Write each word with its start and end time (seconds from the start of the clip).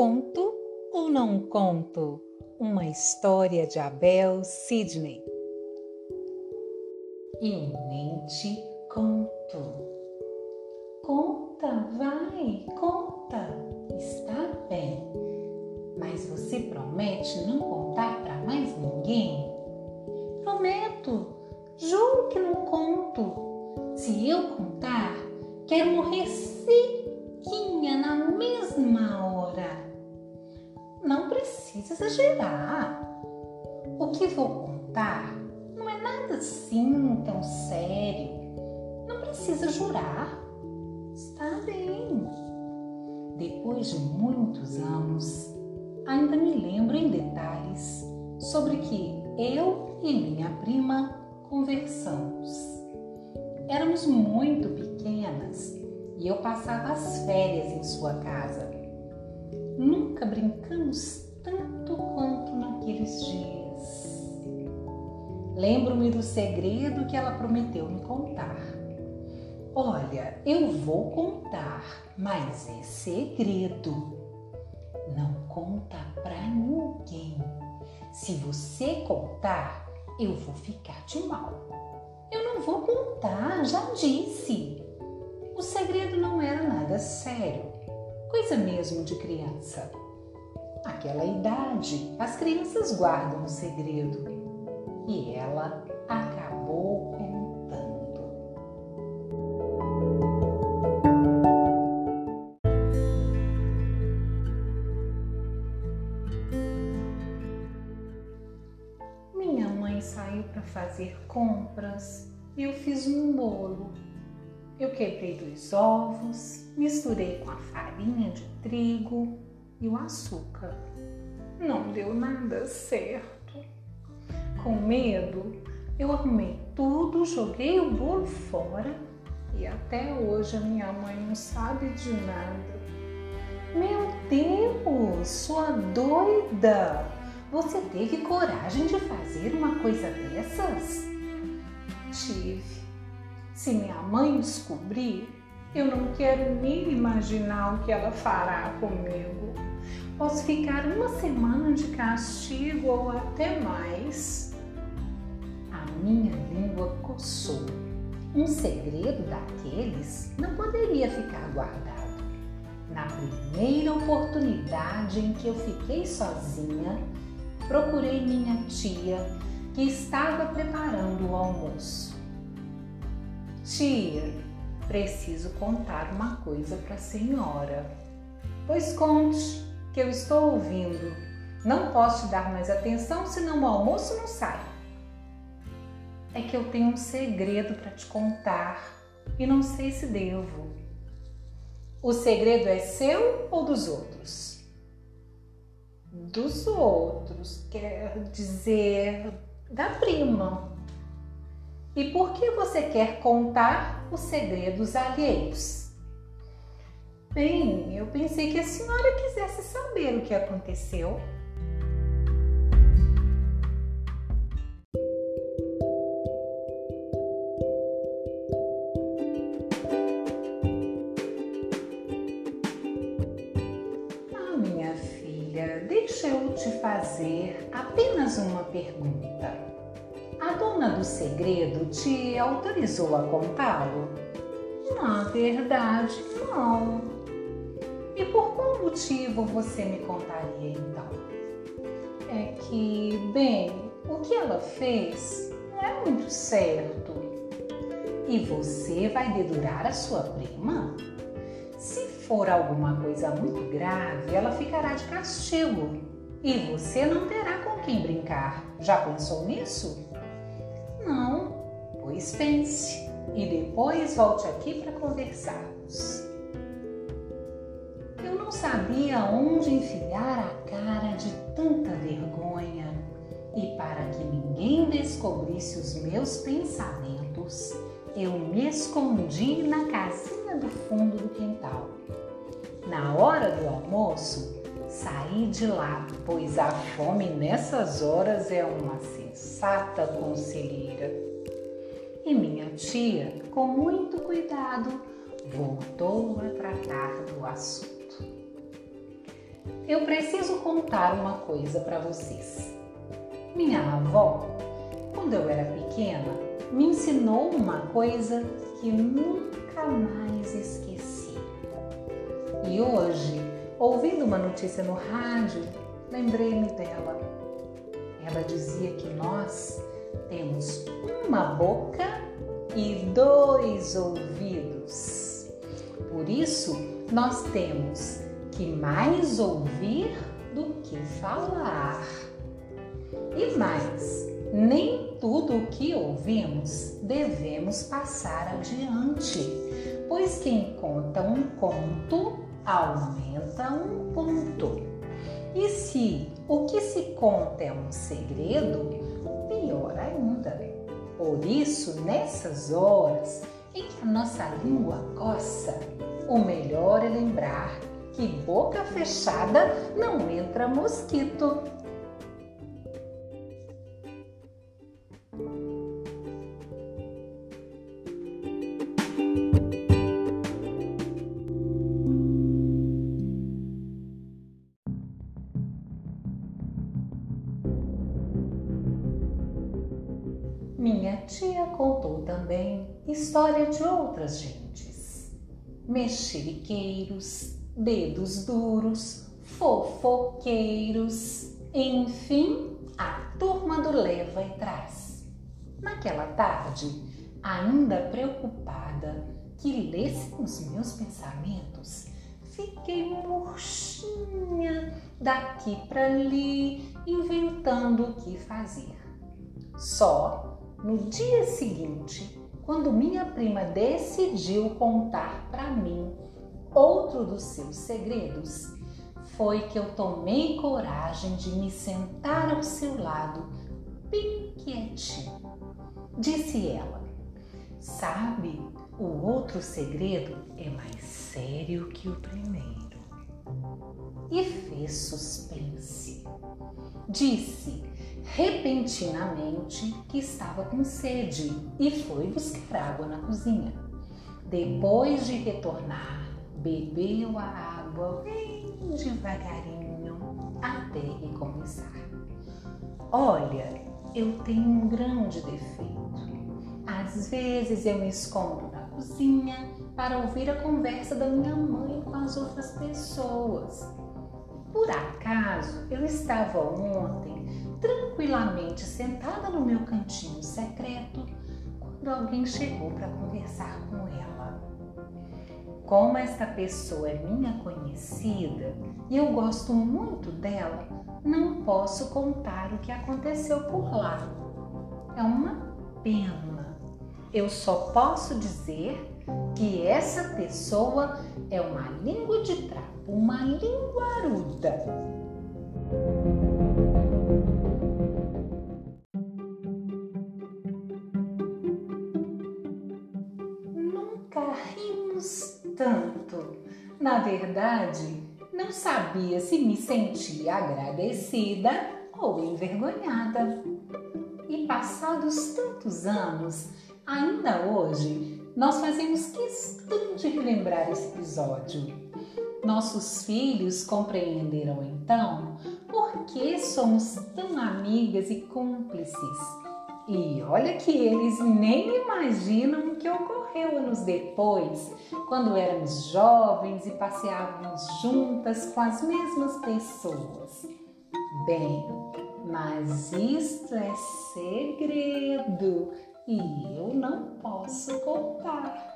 Conto 0.00 0.54
ou 0.92 1.10
não 1.10 1.40
conto? 1.40 2.22
Uma 2.60 2.86
história 2.86 3.66
de 3.66 3.80
Abel 3.80 4.44
Sidney. 4.44 5.20
Eu 7.40 7.72
nem 7.88 8.24
te 8.26 8.62
conto. 8.94 9.87
Precisa 31.78 32.06
exagerar. 32.06 33.20
O 33.98 34.08
que 34.08 34.26
vou 34.28 34.48
contar 34.48 35.34
não 35.76 35.88
é 35.88 36.00
nada 36.00 36.34
assim 36.34 37.22
tão 37.24 37.42
sério. 37.42 38.30
Não 39.06 39.20
precisa 39.20 39.70
jurar. 39.70 40.38
Está 41.14 41.60
bem. 41.64 42.28
Depois 43.36 43.90
de 43.90 43.98
muitos 44.00 44.76
anos, 44.76 45.54
ainda 46.06 46.36
me 46.36 46.54
lembro 46.54 46.96
em 46.96 47.10
detalhes 47.10 48.04
sobre 48.40 48.78
que 48.78 49.22
eu 49.38 50.00
e 50.02 50.12
minha 50.12 50.50
prima 50.60 51.16
conversamos. 51.48 52.50
Éramos 53.68 54.06
muito 54.06 54.68
pequenas 54.70 55.76
e 56.18 56.26
eu 56.26 56.38
passava 56.38 56.92
as 56.92 57.24
férias 57.24 57.72
em 57.72 57.84
sua 57.84 58.14
casa. 58.14 58.68
Nunca 59.78 60.26
brincamos 60.26 61.27
tanto 61.88 61.96
quanto 61.96 62.52
naqueles 62.54 63.24
dias. 63.24 64.28
Lembro-me 65.56 66.10
do 66.10 66.22
segredo 66.22 67.06
que 67.06 67.16
ela 67.16 67.32
prometeu 67.32 67.88
me 67.88 68.00
contar. 68.02 68.58
Olha, 69.74 70.40
eu 70.44 70.70
vou 70.72 71.10
contar, 71.10 71.82
mas 72.16 72.68
é 72.68 72.82
segredo. 72.82 74.18
Não 75.16 75.46
conta 75.48 75.96
pra 76.22 76.38
ninguém. 76.48 77.36
Se 78.12 78.34
você 78.34 79.02
contar, 79.06 79.88
eu 80.20 80.36
vou 80.36 80.54
ficar 80.54 81.04
de 81.06 81.20
mal. 81.20 81.68
Eu 82.30 82.44
não 82.44 82.60
vou 82.60 82.82
contar, 82.82 83.64
já 83.64 83.80
disse. 83.92 84.82
O 85.56 85.62
segredo 85.62 86.18
não 86.18 86.40
era 86.40 86.62
nada 86.62 86.98
sério, 86.98 87.64
coisa 88.30 88.56
mesmo 88.56 89.04
de 89.04 89.16
criança. 89.16 89.90
Aquela 90.84 91.24
idade, 91.24 92.14
as 92.18 92.36
crianças 92.36 92.96
guardam 92.96 93.44
o 93.44 93.48
segredo. 93.48 94.24
E 95.06 95.34
ela 95.34 95.84
acabou 96.08 97.12
contando. 97.12 98.20
Minha 109.34 109.68
mãe 109.68 110.00
saiu 110.00 110.42
para 110.44 110.62
fazer 110.62 111.16
compras 111.26 112.30
e 112.56 112.64
eu 112.64 112.72
fiz 112.72 113.06
um 113.06 113.34
bolo. 113.34 113.92
Eu 114.78 114.90
quebrei 114.90 115.36
dois 115.38 115.72
ovos, 115.72 116.70
misturei 116.76 117.38
com 117.38 117.50
a 117.50 117.56
farinha 117.56 118.30
de 118.30 118.44
trigo 118.62 119.47
e 119.80 119.88
o 119.88 119.96
açúcar. 119.96 120.74
Não 121.58 121.92
deu 121.92 122.14
nada 122.14 122.66
certo. 122.66 123.64
Com 124.62 124.76
medo, 124.76 125.56
eu 125.98 126.12
arrumei 126.12 126.58
tudo, 126.74 127.24
joguei 127.24 127.80
o 127.80 127.90
bolo 127.90 128.26
fora 128.26 128.94
e 129.56 129.66
até 129.66 130.12
hoje 130.14 130.56
a 130.56 130.60
minha 130.60 130.92
mãe 130.92 131.16
não 131.16 131.34
sabe 131.34 131.88
de 131.90 132.12
nada. 132.12 132.78
Meu 133.74 134.08
Deus, 134.28 135.28
sua 135.28 135.72
doida! 135.72 137.06
Você 137.50 137.80
teve 137.92 138.18
coragem 138.18 138.86
de 138.86 139.00
fazer 139.00 139.54
uma 139.54 139.76
coisa 139.76 140.10
dessas? 140.10 141.06
Tive. 142.12 142.82
Se 143.54 143.72
minha 143.74 144.00
mãe 144.02 144.38
descobrir, 144.38 145.28
eu 145.74 145.86
não 145.86 146.12
quero 146.12 146.54
nem 146.56 146.92
imaginar 146.92 147.74
o 147.74 147.84
que 147.84 147.92
ela 147.92 148.10
fará 148.10 148.74
comigo. 148.80 149.54
Posso 150.18 150.42
ficar 150.42 150.84
uma 150.84 151.08
semana 151.20 151.72
de 151.72 151.84
castigo 151.96 152.88
ou 152.88 153.10
até 153.12 153.60
mais. 153.60 154.52
A 155.70 155.88
minha 156.02 156.34
língua 156.52 156.88
coçou. 157.02 157.64
Um 158.34 158.48
segredo 158.48 159.22
daqueles 159.30 160.32
não 160.36 160.56
poderia 160.56 161.08
ficar 161.08 161.48
guardado. 161.52 162.18
Na 162.90 163.06
primeira 163.06 163.94
oportunidade 163.94 165.20
em 165.20 165.34
que 165.34 165.46
eu 165.46 165.54
fiquei 165.54 166.04
sozinha, 166.04 166.98
procurei 167.68 168.20
minha 168.20 168.64
tia, 168.64 169.24
que 169.72 169.82
estava 169.82 170.46
preparando 170.46 171.30
o 171.30 171.36
almoço. 171.36 172.16
Tia, 173.64 174.34
preciso 174.88 175.50
contar 175.60 176.12
uma 176.12 176.36
coisa 176.38 176.74
para 176.74 176.96
a 176.96 176.98
senhora. 176.98 177.88
Pois 178.66 178.94
conte, 178.94 179.67
que 179.98 180.02
eu 180.02 180.10
estou 180.10 180.52
ouvindo. 180.52 181.12
Não 181.64 181.92
posso 181.92 182.26
te 182.26 182.30
dar 182.30 182.52
mais 182.52 182.70
atenção, 182.70 183.26
senão 183.26 183.60
o 183.60 183.66
almoço 183.66 184.16
não 184.16 184.28
sai. 184.28 184.60
É 186.32 186.40
que 186.40 186.56
eu 186.56 186.70
tenho 186.70 186.92
um 186.92 186.96
segredo 186.96 187.74
para 187.74 187.90
te 187.90 188.06
contar 188.06 188.80
e 189.36 189.44
não 189.44 189.60
sei 189.60 189.90
se 189.90 190.06
devo. 190.06 190.70
O 192.00 192.12
segredo 192.12 192.68
é 192.68 192.78
seu 192.78 193.48
ou 193.50 193.64
dos 193.64 193.88
outros? 193.88 194.60
Dos 196.12 196.68
outros, 196.68 197.66
quer 197.68 198.22
dizer, 198.30 199.32
da 199.68 199.90
prima. 199.98 200.76
E 201.96 202.12
por 202.12 202.34
que 202.34 202.52
você 202.52 202.82
quer 202.82 203.18
contar 203.18 204.06
os 204.12 204.20
segredos 204.20 204.94
alheios? 204.94 205.87
Bem, 207.32 207.94
eu 207.96 208.06
pensei 208.06 208.50
que 208.50 208.58
a 208.58 208.64
senhora 208.64 209.12
quisesse 209.22 209.62
saber 209.62 210.16
o 210.16 210.22
que 210.22 210.34
aconteceu. 210.34 211.20
Ah, 224.34 224.56
minha 224.56 224.94
filha, 224.94 225.84
deixa 225.86 226.28
eu 226.28 226.54
te 226.54 226.70
fazer 226.80 227.68
apenas 227.72 228.38
uma 228.38 228.64
pergunta. 228.64 229.54
A 230.40 230.52
dona 230.54 230.90
do 230.90 231.04
segredo 231.04 231.84
te 231.90 232.38
autorizou 232.38 233.14
a 233.14 233.22
contá-lo? 233.24 234.08
Na 234.96 235.24
verdade, 235.24 236.14
não. 236.48 237.17
Motivo 238.98 239.44
você 239.44 239.84
me 239.84 239.98
contaria 240.00 240.70
então? 240.70 241.06
É 242.28 242.52
que, 242.62 243.30
bem, 243.32 243.70
o 244.08 244.16
que 244.16 244.34
ela 244.34 244.58
fez 244.58 245.52
não 245.70 245.80
é 245.80 246.00
muito 246.00 246.28
certo. 246.28 247.14
E 248.26 248.40
você 248.40 249.08
vai 249.08 249.32
dedurar 249.34 249.86
a 249.86 249.92
sua 249.92 250.22
prima? 250.22 250.96
Se 251.78 252.06
for 252.06 252.50
alguma 252.50 253.00
coisa 253.00 253.30
muito 253.30 253.70
grave, 253.70 254.34
ela 254.34 254.50
ficará 254.50 254.94
de 254.94 255.04
castigo 255.04 256.00
e 256.42 256.72
você 256.72 257.06
não 257.06 257.28
terá 257.28 257.58
com 257.58 257.80
quem 257.82 258.02
brincar. 258.02 258.64
Já 258.80 258.96
pensou 258.96 259.44
nisso? 259.44 260.10
Não, 261.06 261.52
pois 262.00 262.34
pense 262.34 263.08
e 263.32 263.46
depois 263.46 264.16
volte 264.16 264.48
aqui 264.48 264.82
para 264.82 264.90
conversarmos. 264.90 266.27
Não 268.48 268.52
sabia 268.52 269.18
onde 269.26 269.74
enfiar 269.74 270.38
a 270.38 270.70
cara 270.70 271.14
de 271.16 271.30
tanta 271.54 271.90
vergonha 271.90 272.94
e 273.54 273.76
para 273.76 274.06
que 274.06 274.24
ninguém 274.24 274.88
descobrisse 274.88 275.78
os 275.78 275.96
meus 275.96 276.38
pensamentos, 276.38 277.74
eu 278.16 278.38
me 278.38 278.66
escondi 278.66 279.64
na 279.64 279.84
casinha 279.90 280.56
do 280.56 280.66
fundo 280.66 281.18
do 281.18 281.28
quintal. 281.28 281.90
Na 282.86 283.14
hora 283.14 283.50
do 283.50 283.68
almoço, 283.68 284.62
saí 284.88 285.48
de 285.48 285.66
lá, 285.66 286.06
pois 286.24 286.58
a 286.58 286.70
fome 286.70 287.26
nessas 287.26 288.00
horas 288.00 288.50
é 288.50 288.64
uma 288.64 288.98
sensata 288.98 290.06
conselheira. 290.06 291.12
E 292.24 292.32
minha 292.32 292.70
tia, 292.70 293.42
com 293.50 293.66
muito 293.66 294.22
cuidado, 294.22 294.90
voltou 295.54 296.40
a 296.40 296.48
tratar 296.48 297.12
do 297.26 297.44
assunto. 297.44 297.97
Eu 299.86 300.04
preciso 300.04 300.58
contar 300.58 301.14
uma 301.14 301.38
coisa 301.38 301.80
para 301.80 301.98
vocês. 301.98 302.74
Minha 303.56 303.80
avó, 303.80 304.46
quando 305.14 305.34
eu 305.34 305.48
era 305.48 305.64
pequena, 305.64 306.28
me 306.70 306.86
ensinou 306.86 307.50
uma 307.50 307.80
coisa 307.88 308.44
que 308.80 308.92
nunca 308.92 309.86
mais 309.86 310.54
esqueci. 310.54 311.34
E 312.70 312.80
hoje, 312.80 313.40
ouvindo 313.78 314.24
uma 314.24 314.38
notícia 314.38 314.84
no 314.84 314.94
rádio, 314.94 315.62
lembrei-me 316.10 316.68
dela. 316.72 317.18
Ela 318.26 318.42
dizia 318.42 318.90
que 318.92 319.08
nós 319.14 319.82
temos 320.28 320.84
uma 321.26 321.54
boca 321.54 322.04
e 322.76 323.06
dois 323.14 323.96
ouvidos. 323.96 325.50
Por 326.10 326.28
isso, 326.28 326.76
nós 327.10 327.42
temos 327.44 328.27
que 328.58 328.66
mais 328.66 329.38
ouvir 329.38 330.18
do 330.52 330.82
que 330.82 330.96
falar. 331.20 332.04
E 333.36 333.56
mais, 333.56 334.28
nem 334.52 335.16
tudo 335.20 335.58
o 335.58 335.66
que 335.68 335.94
ouvimos 335.94 336.98
devemos 337.00 337.84
passar 337.84 338.48
adiante, 338.54 339.38
pois 340.08 340.40
quem 340.40 340.74
conta 340.80 341.22
um 341.22 341.44
conto 341.60 342.40
aumenta 342.66 343.72
um 343.74 344.12
ponto. 344.12 344.82
E 345.54 345.68
se 345.68 346.28
o 346.48 346.66
que 346.66 346.80
se 346.80 347.02
conta 347.12 347.62
é 347.62 347.72
um 347.72 347.92
segredo, 347.92 348.90
pior 349.48 349.96
ainda. 349.96 350.60
Por 351.16 351.44
isso, 351.44 352.00
nessas 352.00 352.72
horas 352.72 353.44
em 353.72 353.86
que 353.86 354.02
a 354.02 354.04
nossa 354.04 354.48
língua 354.64 354.98
coça, 355.16 355.78
o 356.28 356.38
melhor 356.38 357.04
é 357.04 357.08
lembrar 357.08 357.87
que 358.18 358.26
boca 358.26 358.84
fechada 358.84 359.92
não 359.96 360.28
entra 360.28 360.66
mosquito. 360.66 361.62
Minha 380.76 381.18
tia 381.18 381.66
contou 381.66 382.22
também 382.22 382.84
história 383.06 383.66
de 383.66 383.80
outras 383.84 384.40
gentes, 384.40 385.30
mexeriqueiros, 385.86 387.57
dedos 387.78 388.44
duros, 388.44 389.28
fofoqueiros, 389.42 391.54
enfim, 391.72 392.76
a 392.98 393.32
turma 393.38 393.80
do 393.80 393.92
leva 393.92 394.42
e 394.42 394.50
traz. 394.58 395.24
Naquela 395.80 396.26
tarde, 396.32 396.90
ainda 397.40 398.08
preocupada 398.10 399.38
que 399.58 399.90
lessem 399.90 400.34
os 400.40 400.68
meus 400.70 400.94
pensamentos, 400.94 402.08
fiquei 402.42 403.08
murchinha 403.08 405.00
daqui 405.20 405.76
para 405.88 406.06
ali, 406.06 406.92
inventando 407.06 408.10
o 408.10 408.14
que 408.14 408.36
fazer. 408.38 408.96
Só 409.76 410.58
no 410.82 411.08
dia 411.08 411.44
seguinte, 411.44 412.40
quando 412.62 412.92
minha 412.92 413.24
prima 413.24 413.64
decidiu 413.64 414.70
contar 414.70 415.48
para 415.50 415.70
mim 415.70 416.12
outro 416.78 417.24
dos 417.24 417.42
seus 417.42 417.76
segredos 417.76 418.72
foi 419.36 419.68
que 419.68 419.78
eu 419.78 419.94
tomei 419.94 420.56
coragem 420.56 421.34
de 421.36 421.50
me 421.50 421.70
sentar 421.70 422.54
ao 422.54 422.62
seu 422.62 423.00
lado, 423.00 423.46
bem 424.08 424.52
quietinho. 424.56 425.40
Disse 426.16 426.68
ela: 426.68 427.02
Sabe, 427.80 428.60
o 428.98 429.04
outro 429.26 429.60
segredo 429.60 430.36
é 430.56 430.70
mais 430.70 431.02
sério 431.02 431.88
que 431.88 432.08
o 432.08 432.16
primeiro. 432.16 432.98
E 434.30 434.44
fez 434.44 434.92
suspense. 434.92 436.24
Disse 437.08 437.82
repentinamente 438.24 439.94
que 440.08 440.18
estava 440.18 440.64
com 440.66 440.84
sede 440.84 441.50
e 441.80 441.90
foi 441.90 442.26
buscar 442.26 442.94
água 442.94 443.06
na 443.06 443.18
cozinha. 443.18 443.72
Depois 444.44 445.26
de 445.26 445.34
retornar, 445.36 446.27
bebeu 446.58 447.38
a 447.38 447.44
água 447.44 448.22
bem 448.24 448.96
devagarinho 448.96 450.18
até 450.62 450.98
recomeçar. 450.98 451.92
Olha, 453.10 453.80
eu 454.14 454.38
tenho 454.40 454.68
um 454.68 454.88
grande 454.88 455.40
defeito. 455.40 455.98
Às 456.86 457.30
vezes 457.30 457.84
eu 457.86 457.98
me 457.98 458.08
escondo 458.08 458.70
na 458.72 458.80
cozinha 458.88 459.68
para 459.94 460.18
ouvir 460.18 460.48
a 460.50 460.60
conversa 460.62 461.14
da 461.14 461.26
minha 461.26 461.54
mãe 461.54 462.00
com 462.02 462.14
as 462.14 462.36
outras 462.36 462.72
pessoas. 462.72 463.86
Por 464.72 464.90
acaso, 464.90 465.86
eu 465.90 466.04
estava 466.04 466.58
ontem 466.58 467.46
tranquilamente 467.80 468.82
sentada 468.82 469.50
no 469.50 469.64
meu 469.64 469.80
cantinho 469.80 470.42
secreto 470.42 471.26
quando 471.78 472.08
alguém 472.08 472.44
chegou 472.46 472.90
para 472.92 473.08
conversar 473.08 473.80
com 473.88 473.96
ela. 474.08 474.27
Como 475.88 476.18
esta 476.18 476.44
pessoa 476.44 477.08
é 477.08 477.14
minha 477.14 477.54
conhecida 477.64 478.74
e 479.08 479.16
eu 479.16 479.32
gosto 479.32 479.72
muito 479.72 480.30
dela, 480.30 480.86
não 481.24 481.62
posso 481.62 482.10
contar 482.10 482.74
o 482.74 482.78
que 482.80 482.92
aconteceu 482.92 483.62
por 483.70 483.90
lá. 483.96 484.18
É 485.16 485.22
uma 485.22 485.74
pena. 486.02 486.76
Eu 487.32 487.48
só 487.48 487.90
posso 487.94 488.38
dizer 488.38 489.00
que 489.56 489.86
essa 489.86 490.34
pessoa 490.34 491.20
é 491.50 491.58
uma 491.58 491.88
língua 492.02 492.42
de 492.42 492.68
trapo, 492.68 493.10
uma 493.10 493.42
linguaruda. 493.42 494.84
Tanto. 505.78 506.56
Na 507.00 507.20
verdade, 507.20 508.24
não 508.52 508.72
sabia 508.72 509.40
se 509.40 509.58
me 509.60 509.76
sentia 509.76 510.56
agradecida 510.56 511.70
ou 512.18 512.44
envergonhada. 512.44 513.62
E 514.48 514.66
passados 514.66 515.54
tantos 515.54 516.04
anos, 516.06 516.70
ainda 517.06 517.66
hoje, 517.66 518.42
nós 518.56 518.80
fazemos 518.80 519.26
questão 519.26 520.16
de 520.16 520.28
relembrar 520.28 520.90
esse 520.90 521.14
episódio. 521.14 521.94
Nossos 522.64 523.24
filhos 523.24 523.84
compreenderam 523.84 524.82
então 524.82 525.56
por 525.86 526.24
que 526.24 526.58
somos 526.58 527.14
tão 527.36 527.56
amigas 527.56 528.30
e 528.30 528.40
cúmplices. 528.40 529.67
E 530.08 530.42
olha 530.42 530.78
que 530.78 530.90
eles 530.90 531.38
nem 531.38 532.02
imaginam 532.02 532.92
o 532.92 532.96
que 532.96 533.06
ocorreu 533.06 533.76
anos 533.76 534.00
depois, 534.00 534.90
quando 535.28 535.54
éramos 535.54 536.06
jovens 536.06 536.86
e 536.86 536.92
passeávamos 536.92 537.86
juntas 538.00 538.72
com 538.72 538.80
as 538.80 539.02
mesmas 539.02 539.56
pessoas. 539.58 540.66
Bem, 541.44 541.84
mas 542.46 543.12
isto 543.12 543.74
é 543.74 543.92
segredo 544.32 545.92
e 546.26 546.38
eu 546.78 546.94
não 546.94 547.38
posso 547.42 548.00
contar. 548.00 548.87